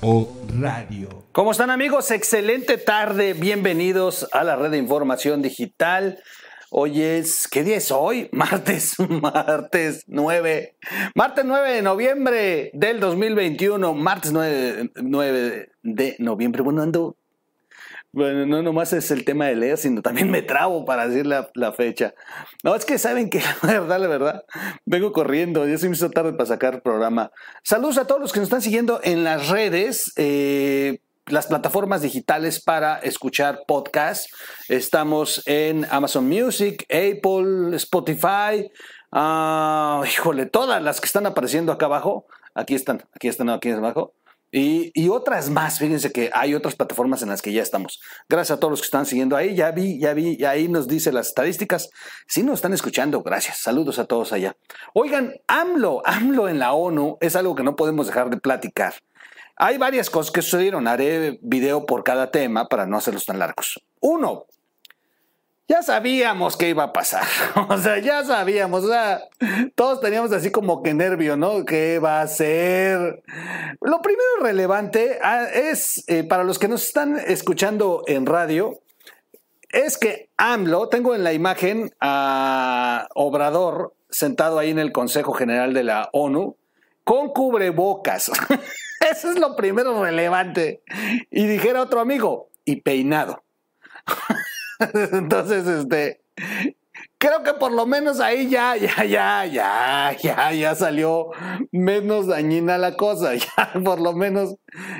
[0.00, 1.24] O radio.
[1.30, 2.10] ¿Cómo están amigos?
[2.10, 3.34] Excelente tarde.
[3.34, 6.18] Bienvenidos a la red de información digital.
[6.70, 8.28] Hoy es, ¿qué día es hoy?
[8.32, 10.76] Martes, martes 9.
[11.14, 13.94] Martes 9 de noviembre del 2021.
[13.94, 16.62] Martes 9, 9 de noviembre.
[16.62, 17.16] Bueno, ando
[18.16, 21.72] bueno, no nomás es el tema de leer, sino también me trabo para decir la,
[21.74, 22.14] fecha.
[22.64, 24.44] No, es que saben que la verdad, la verdad,
[24.86, 27.30] vengo corriendo, ya se me hizo tarde para sacar el programa.
[27.62, 30.14] Saludos a todos los que nos están siguiendo en las redes.
[30.16, 34.32] Eh, las plataformas digitales para escuchar podcasts.
[34.70, 38.70] Estamos en Amazon Music, Apple, Spotify,
[39.12, 42.26] uh, híjole, todas las que están apareciendo acá abajo.
[42.54, 44.14] Aquí están, aquí están, aquí abajo.
[44.58, 48.00] Y, otras más, fíjense que hay otras plataformas en las que ya estamos.
[48.26, 51.12] Gracias a todos los que están siguiendo ahí, ya vi, ya vi, ahí nos dice
[51.12, 51.90] las estadísticas.
[52.26, 53.58] Si nos están escuchando, gracias.
[53.58, 54.56] Saludos a todos allá.
[54.94, 58.94] Oigan, AMLO, AMLO en la ONU es algo que no podemos dejar de platicar.
[59.56, 60.88] Hay varias cosas que sucedieron.
[60.88, 63.84] Haré video por cada tema para no hacerlos tan largos.
[64.00, 64.46] Uno,
[65.68, 67.26] ya sabíamos que iba a pasar.
[67.68, 68.84] O sea, ya sabíamos.
[68.84, 69.22] O sea,
[69.74, 71.64] todos teníamos así como que nervio, ¿no?
[71.64, 73.22] ¿Qué va a ser?
[73.80, 78.80] Lo primero relevante ah, es, eh, para los que nos están escuchando en radio,
[79.70, 85.74] es que AMLO, tengo en la imagen a Obrador sentado ahí en el Consejo General
[85.74, 86.56] de la ONU
[87.04, 88.30] con cubrebocas.
[89.10, 90.82] Eso es lo primero relevante.
[91.30, 93.42] Y dijera otro amigo, y peinado.
[95.12, 96.20] Entonces, este,
[97.18, 101.30] creo que por lo menos ahí ya, ya, ya, ya, ya, ya salió
[101.72, 103.32] menos dañina la cosa.
[103.36, 104.56] Ya, por lo menos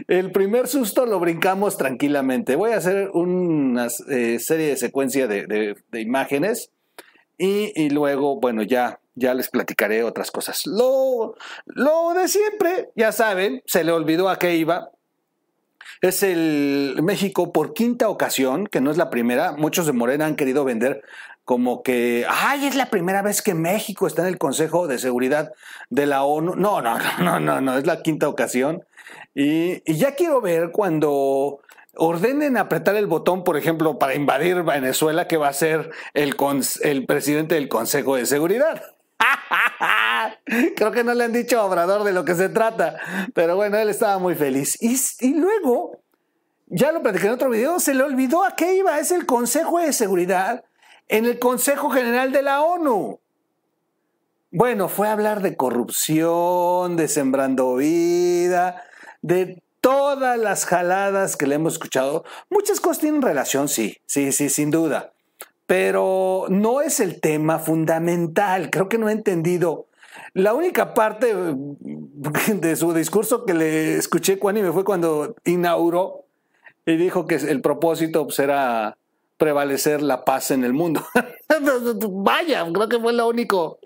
[0.08, 2.56] el primer susto lo brincamos tranquilamente.
[2.56, 6.70] Voy a hacer una eh, serie de secuencia de, imágenes
[7.38, 10.62] y, y, luego, bueno, ya, ya les platicaré otras cosas.
[10.66, 11.34] Lo,
[11.66, 14.90] lo de siempre, ya saben, se le olvidó a qué iba.
[16.00, 19.52] Es el México por quinta ocasión, que no es la primera.
[19.52, 21.02] Muchos de Morena han querido vender
[21.46, 25.52] como que, ay, es la primera vez que México está en el Consejo de Seguridad
[25.90, 26.56] de la ONU.
[26.56, 28.84] No, no, no, no, no, es la quinta ocasión.
[29.32, 31.60] Y, ya quiero ver cuando
[31.94, 36.34] ordenen apretar el botón, por ejemplo, para invadir Venezuela, que va a ser el,
[36.82, 38.95] el presidente del Consejo de Seguridad.
[40.76, 42.96] Creo que no le han dicho a Obrador de lo que se trata,
[43.34, 44.78] pero bueno, él estaba muy feliz.
[44.80, 46.00] Y, luego,
[46.66, 49.78] ya lo platicé en otro video, se le olvidó a qué iba, es el Consejo
[49.80, 50.64] de Seguridad
[51.08, 53.20] en el Consejo General de la ONU.
[54.52, 58.84] Bueno, fue a hablar de corrupción, de sembrando vida,
[59.22, 62.24] de todas las jaladas que le hemos escuchado.
[62.48, 65.12] Muchas cosas tienen relación, sí, sí, sí, sin duda
[65.66, 68.70] pero no es el tema fundamental.
[68.70, 69.86] Creo que no he entendido.
[70.36, 76.24] La única parte de su discurso que le escuché me fue cuando inauguró
[76.84, 78.96] y dijo que el propósito pues, era
[79.38, 81.04] prevalecer la paz en el mundo.
[82.10, 83.78] Vaya, creo que fue lo único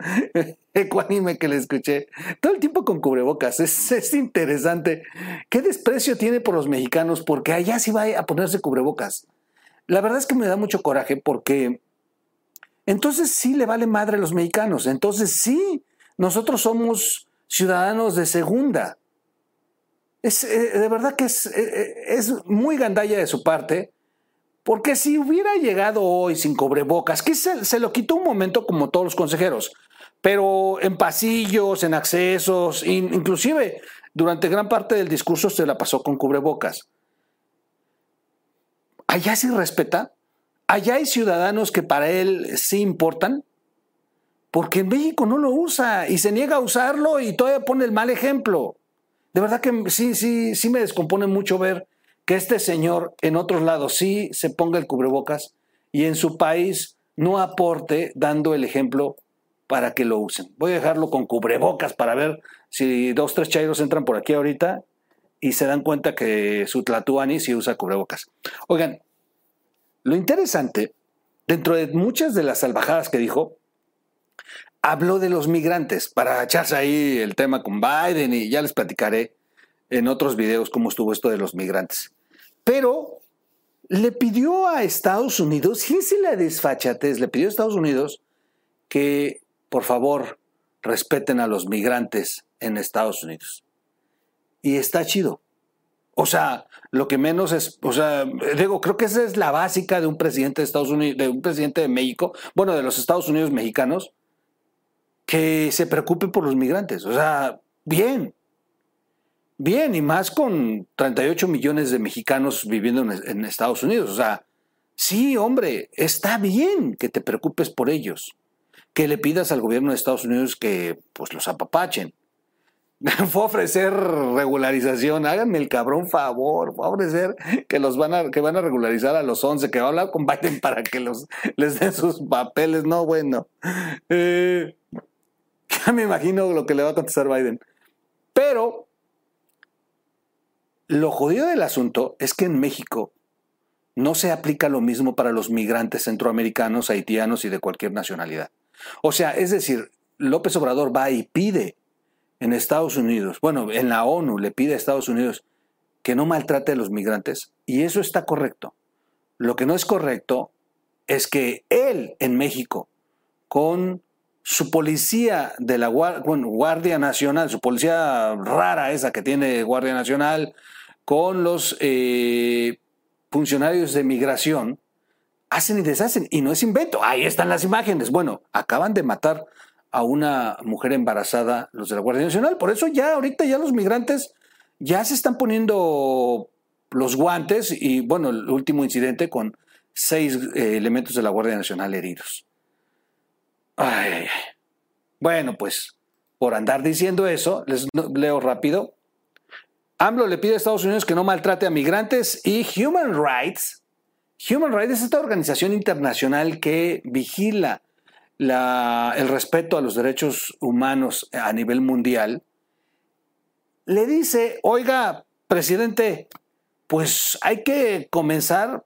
[0.75, 2.09] ecuánime que le escuché.
[2.41, 3.61] Todo el tiempo con cubrebocas.
[3.61, 5.05] Es, es, interesante.
[5.49, 7.23] ¿Qué desprecio tiene por los mexicanos?
[7.23, 9.27] Porque allá sí va a ponerse cubrebocas
[9.91, 11.81] la verdad es que me da mucho coraje porque
[12.87, 15.83] entonces sí le vale madre a los mexicanos, entonces sí,
[16.21, 18.99] nosotros somos ciudadanos de segunda.
[20.21, 23.91] Es, eh, de verdad que es, eh, eh, es, muy gandalla de su parte,
[24.63, 28.91] porque si hubiera llegado hoy sin cobrebocas, que se, se lo quitó un momento como
[28.91, 29.73] todos los consejeros,
[30.21, 33.81] pero en pasillos, en accesos, inclusive
[34.13, 36.87] durante gran parte del discurso se la pasó con cubrebocas.
[39.07, 40.13] Allá sí respeta.
[40.67, 43.43] Allá hay ciudadanos que para él sí importan.
[44.51, 47.93] Porque en México no lo usa y se niega a usarlo y todavía pone el
[47.93, 48.77] mal ejemplo.
[49.33, 51.87] De verdad que sí, sí, sí me descompone mucho ver
[52.25, 55.55] que este señor en otros lados sí se ponga el cubrebocas
[55.93, 59.17] y en su país no aporte dando el ejemplo
[59.67, 60.53] para que lo usen.
[60.57, 64.83] Voy a dejarlo con cubrebocas para ver si dos, tres chairos entran por aquí ahorita
[65.41, 68.27] y se dan cuenta que su Tlatuani sí usa cubrebocas.
[68.69, 69.01] Oigan,
[70.03, 70.93] lo interesante,
[71.47, 73.57] dentro de muchas de las salvajadas que dijo,
[74.83, 79.35] habló de los migrantes para echarse ahí el tema con Biden y ya les platicaré
[79.91, 82.13] en otros videos cómo estuvo esto de los migrantes.
[82.65, 83.21] Pero
[83.89, 88.23] le pidió a Estados Unidos, fíjense la desfachatez, le pidió a Estados Unidos
[88.89, 90.39] que por favor
[90.83, 93.65] respeten a los migrantes en Estados Unidos
[94.63, 95.41] y está chido.
[96.15, 100.01] O sea, lo que menos es, o sea, digo, creo que esa es la básica
[100.01, 103.29] de un presidente de Estados Unidos, de un presidente de México, bueno, de los Estados
[103.29, 104.13] Unidos mexicanos,
[105.31, 107.07] que se preocupe por los migrantes.
[107.07, 108.35] O sea, bien.
[109.59, 114.11] bien, y más con 38 millones de mexicanos viviendo en, Estados Unidos.
[114.11, 114.45] O sea,
[114.97, 118.35] sí, hombre, está bien que te preocupes por ellos,
[118.93, 122.13] que le pidas al gobierno de Estados Unidos que pues los apapachen.
[123.31, 127.37] fue a ofrecer regularización, háganme el cabrón favor, fue a ofrecer
[127.69, 130.11] que los van a, que van a regularizar a los 11, que va a hablar
[130.11, 133.47] con Biden para que les den sus papeles, no, bueno.
[134.09, 134.75] Eh,
[135.87, 137.61] ya me imagino lo que le va a contestar Biden.
[138.33, 138.89] Pero
[140.89, 143.13] lo jodido del asunto es que en México
[143.95, 148.51] no se aplica lo mismo para los migrantes centroamericanos, haitianos y de cualquier nacionalidad.
[149.03, 151.77] O sea, es decir, López Obrador va y pide
[152.41, 155.45] en Estados Unidos, bueno, en la ONU le pide a Estados Unidos
[156.03, 158.75] que no maltrate a los migrantes y eso está correcto.
[159.37, 160.51] Lo que no es correcto
[161.07, 162.89] es que él en México,
[163.49, 164.03] con
[164.43, 170.55] su policía de la Guardia Nacional, su policía rara esa que tiene Guardia Nacional,
[171.05, 172.79] con los eh,
[173.31, 174.79] funcionarios de migración,
[175.51, 176.27] hacen y deshacen.
[176.31, 177.03] Y no es invento.
[177.03, 178.11] Ahí están las imágenes.
[178.11, 179.47] Bueno, acaban de matar
[179.93, 182.57] a una mujer embarazada los de la Guardia Nacional.
[182.57, 184.35] Por eso ya ahorita ya los migrantes
[184.79, 186.49] ya se están poniendo
[186.91, 189.57] los guantes y bueno, el último incidente con
[189.93, 192.47] seis eh, elementos de la Guardia Nacional heridos.
[193.83, 194.27] Ay,
[195.21, 195.97] bueno, pues
[196.39, 198.95] por andar diciendo eso, les leo rápido.
[199.97, 203.83] AMLO le pide a Estados Unidos que no maltrate a migrantes y Human Rights.
[204.51, 207.81] Human Rights es esta organización internacional que vigila
[208.39, 212.43] el respeto a los derechos humanos a nivel mundial,
[213.87, 216.29] le dice, oiga, presidente,
[216.87, 218.85] pues hay que comenzar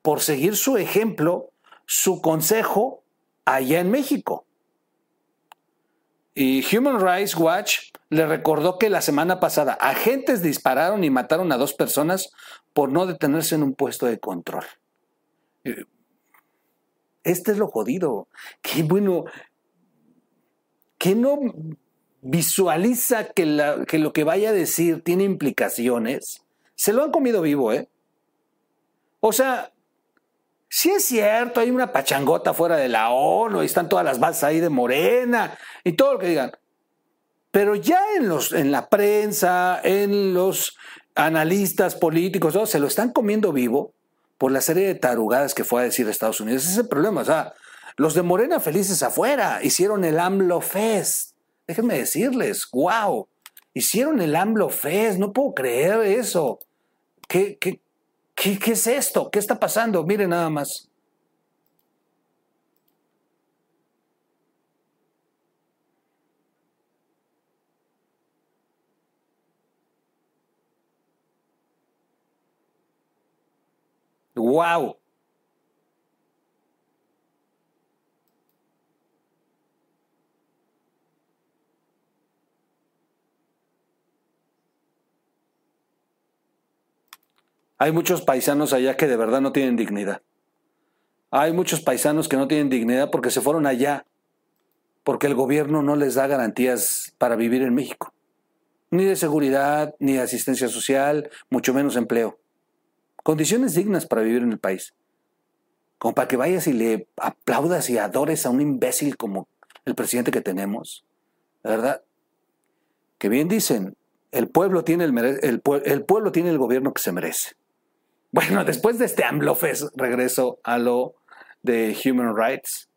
[0.00, 1.50] por seguir su ejemplo,
[1.86, 2.99] su consejo
[3.54, 4.46] allá en México.
[6.34, 11.58] Y Human Rights Watch le recordó que la semana pasada agentes dispararon y mataron a
[11.58, 12.30] dos personas
[12.72, 14.64] por no detenerse en un puesto de control.
[15.64, 15.84] Eh,
[17.24, 18.28] este es lo jodido.
[18.62, 19.24] Que bueno,
[20.98, 21.38] que no
[22.22, 26.44] visualiza que, lo que vaya a decir tiene implicaciones.
[26.74, 27.88] Se lo han comido vivo, ¿eh?
[29.20, 29.72] O sea,
[30.72, 34.44] si es cierto, hay una pachangota fuera de la ONU y están todas las bases
[34.44, 36.52] ahí de Morena y todo lo que digan.
[37.50, 40.76] Pero ya en, los, en la prensa, en los
[41.16, 43.94] analistas políticos, se lo están comiendo vivo
[44.38, 46.62] por la serie de tarugadas que fue a decir Estados Unidos.
[46.62, 47.22] Ese es el problema.
[47.22, 47.52] O sea,
[47.96, 51.34] los de Morena felices afuera hicieron el AMLO Fest.
[51.66, 53.26] Déjenme decirles, wow,
[53.74, 55.18] hicieron el AMLO Fest.
[55.18, 56.60] No puedo creer eso.
[57.26, 57.80] ¿Qué, qué,
[58.40, 59.30] qué, es esto?
[59.30, 60.02] ¿Qué está pasando?
[60.04, 60.88] Miren nada más.
[74.34, 74.99] ¡Wow!
[87.80, 90.22] Hay muchos paisanos allá que de verdad no tienen dignidad.
[91.32, 94.06] Hay muchos paisanos que no tienen dignidad porque se fueron allá,
[95.02, 98.14] porque el gobierno no les da garantías para vivir en México.
[98.92, 102.38] Ni de seguridad, ni de asistencia social, mucho menos empleo
[103.22, 104.94] condiciones dignas para vivir en el país.
[105.98, 109.48] Como para que vayas y le aplaudas y adores a un imbécil como
[109.84, 111.04] el presidente que tenemos.
[111.62, 112.02] ¿Verdad?
[113.18, 113.96] Que bien dicen,
[114.32, 117.54] el pueblo tiene el, el, pueblo tiene el gobierno que se merece.
[118.32, 121.14] Bueno, después de este AMLOFES, regreso a lo
[121.62, 122.88] de Human Rights.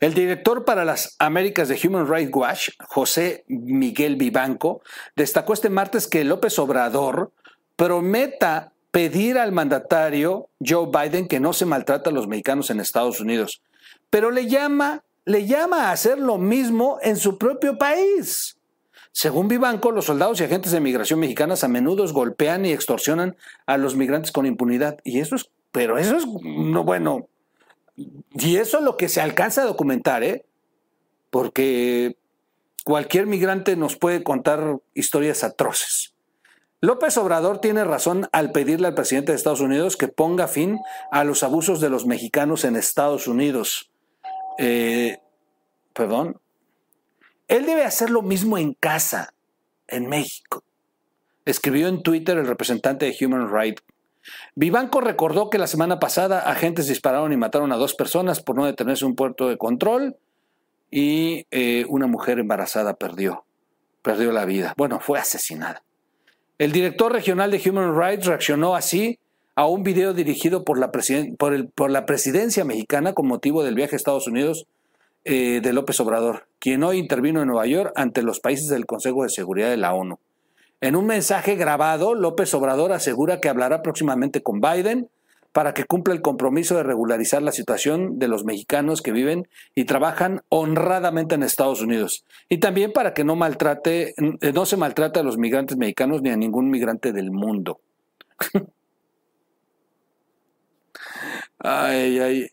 [0.00, 4.82] El director para las Américas de Human Rights Watch, José Miguel Vivanco,
[5.16, 7.32] destacó este martes que López Obrador
[7.76, 13.20] prometa pedir al mandatario Joe Biden que no se maltrata a los mexicanos en Estados
[13.20, 13.62] Unidos,
[14.10, 18.56] pero le llama, le llama a hacer lo mismo en su propio país.
[19.12, 23.36] Según Vivanco, los soldados y agentes de migración mexicanas a menudo golpean y extorsionan
[23.66, 24.98] a los migrantes con impunidad.
[25.04, 27.28] Y eso es, pero eso es, no, bueno,
[27.96, 30.44] y eso es lo que se alcanza a documentar, ¿eh?
[31.30, 32.16] Porque
[32.84, 36.14] cualquier migrante nos puede contar historias atroces.
[36.80, 40.78] López Obrador tiene razón al pedirle al presidente de Estados Unidos que ponga fin
[41.10, 43.90] a los abusos de los mexicanos en Estados Unidos.
[44.58, 45.18] Eh,
[45.92, 46.40] perdón.
[47.50, 49.34] Él debe hacer lo mismo en casa,
[49.88, 50.62] en México.
[51.44, 53.82] Escribió en Twitter el representante de Human Rights.
[54.54, 58.64] Vivanco recordó que la semana pasada agentes dispararon y mataron a dos personas por no
[58.64, 60.16] detenerse un puerto de control
[60.90, 63.44] y eh, una mujer embarazada perdió
[64.02, 64.74] perdió la vida.
[64.76, 65.82] Bueno, fue asesinada.
[66.58, 69.18] El director regional de Human Rights reaccionó así
[69.54, 73.98] a un video dirigido por la, por, la presidencia mexicana con motivo del viaje a
[73.98, 74.66] Estados Unidos
[75.24, 79.22] eh, de López Obrador, quien hoy intervino en Nueva York ante los países del Consejo
[79.22, 80.18] de Seguridad de la ONU.
[80.80, 85.10] En un mensaje grabado, López Obrador asegura que hablará próximamente con Biden
[85.52, 89.84] para que cumpla el compromiso de regularizar la situación de los mexicanos que viven y
[89.84, 92.24] trabajan honradamente en Estados Unidos.
[92.48, 96.30] Y también para que no, maltrate, eh, no se maltrate a los migrantes mexicanos ni
[96.30, 97.80] a ningún migrante del mundo.
[101.58, 102.46] ay, ay.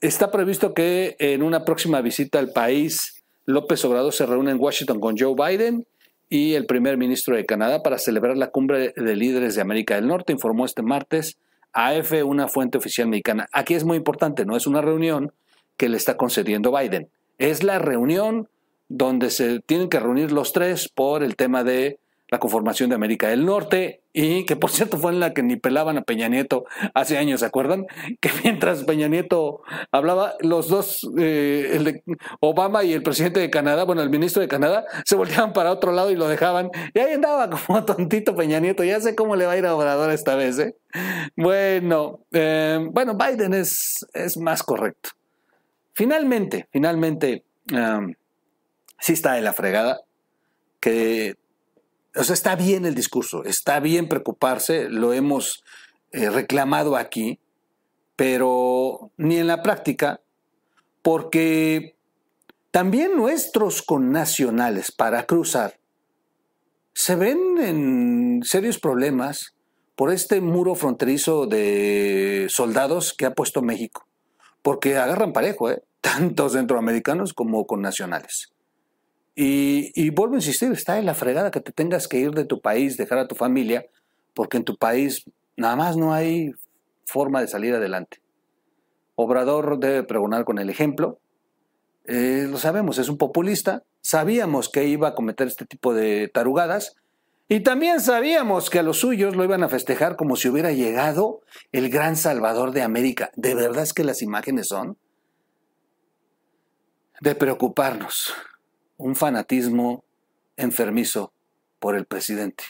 [0.00, 5.00] Está previsto que en una próxima visita al país, López Obrador se reúne en Washington
[5.00, 5.88] con Joe Biden
[6.28, 10.06] y el primer ministro de Canadá para celebrar la cumbre de líderes de América del
[10.06, 11.38] Norte, informó este martes
[11.72, 13.48] AF, una fuente oficial mexicana.
[13.52, 15.32] Aquí es muy importante, no es una reunión
[15.76, 18.48] que le está concediendo Biden, es la reunión
[18.88, 21.98] donde se tienen que reunir los tres por el tema de
[22.30, 25.54] la conformación de América del Norte y que por cierto fue en la que ni
[25.54, 27.86] pelaban a Peña Nieto hace años, ¿se acuerdan?
[28.20, 32.02] Que mientras Peña Nieto hablaba, los dos, eh, el de
[32.40, 35.92] Obama y el presidente de Canadá, bueno, el ministro de Canadá, se volteaban para otro
[35.92, 36.68] lado y lo dejaban.
[36.94, 39.76] Y ahí andaba como tontito Peña Nieto, ya sé cómo le va a ir a
[39.76, 40.74] Obrador esta vez, ¿eh?
[41.36, 45.10] Bueno, eh, bueno, Biden es, es más correcto.
[45.92, 47.44] Finalmente, finalmente,
[48.98, 50.00] sí está en la fregada
[50.80, 51.36] que
[52.18, 55.62] o sea, está bien el discurso, está bien preocuparse, lo hemos
[56.10, 57.38] eh, reclamado aquí,
[58.16, 60.20] pero ni en la práctica,
[61.02, 61.96] porque
[62.72, 65.78] también nuestros connacionales para cruzar
[66.92, 69.54] se ven en serios problemas
[69.94, 74.06] por este muro fronterizo de soldados que ha puesto México,
[74.62, 75.82] porque agarran parejo, ¿eh?
[76.00, 78.52] tanto centroamericanos como connacionales.
[79.40, 82.60] Y, vuelvo a insistir, está en la fregada que te tengas que ir de tu
[82.60, 83.86] país, dejar a tu familia,
[84.34, 86.50] porque en tu país nada más no hay
[87.06, 88.20] forma de salir adelante.
[89.14, 91.20] Obrador debe pregonar con el ejemplo.
[92.06, 93.84] Eh, lo sabemos, es un populista.
[94.00, 96.96] Sabíamos que iba a cometer este tipo de tarugadas.
[97.48, 101.42] Y también sabíamos que a los suyos lo iban a festejar como si hubiera llegado
[101.70, 103.30] el gran salvador de América.
[103.36, 104.98] ¿De verdad es que las imágenes son?
[107.20, 108.34] De preocuparnos
[108.98, 110.04] un fanatismo
[110.56, 111.32] enfermizo
[111.78, 112.64] por el presidente.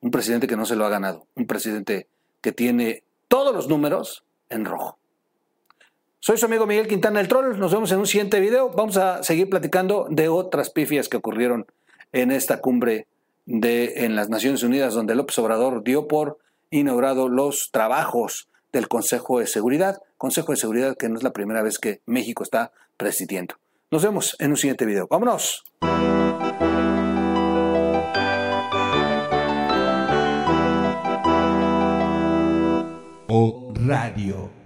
[0.00, 1.26] Un presidente que no se lo ha ganado.
[1.34, 2.06] Un presidente
[2.40, 4.98] que tiene todos los números en rojo.
[6.20, 7.58] Soy su amigo Miguel Quintana el Troll.
[7.58, 8.70] Nos vemos en un siguiente video.
[8.70, 11.66] Vamos a seguir platicando de otras pifias que ocurrieron
[12.12, 13.06] en esta cumbre
[13.46, 16.38] de, en las Naciones Unidas, donde López Obrador dio por
[16.70, 20.02] inaugurado los trabajos del Consejo de Seguridad.
[20.18, 23.56] Consejo de Seguridad que no es la primera vez que México está presidiendo.
[23.92, 25.08] Nos vemos en un siguiente video.
[25.10, 25.64] ¡Vámonos!
[33.26, 34.59] O Radio.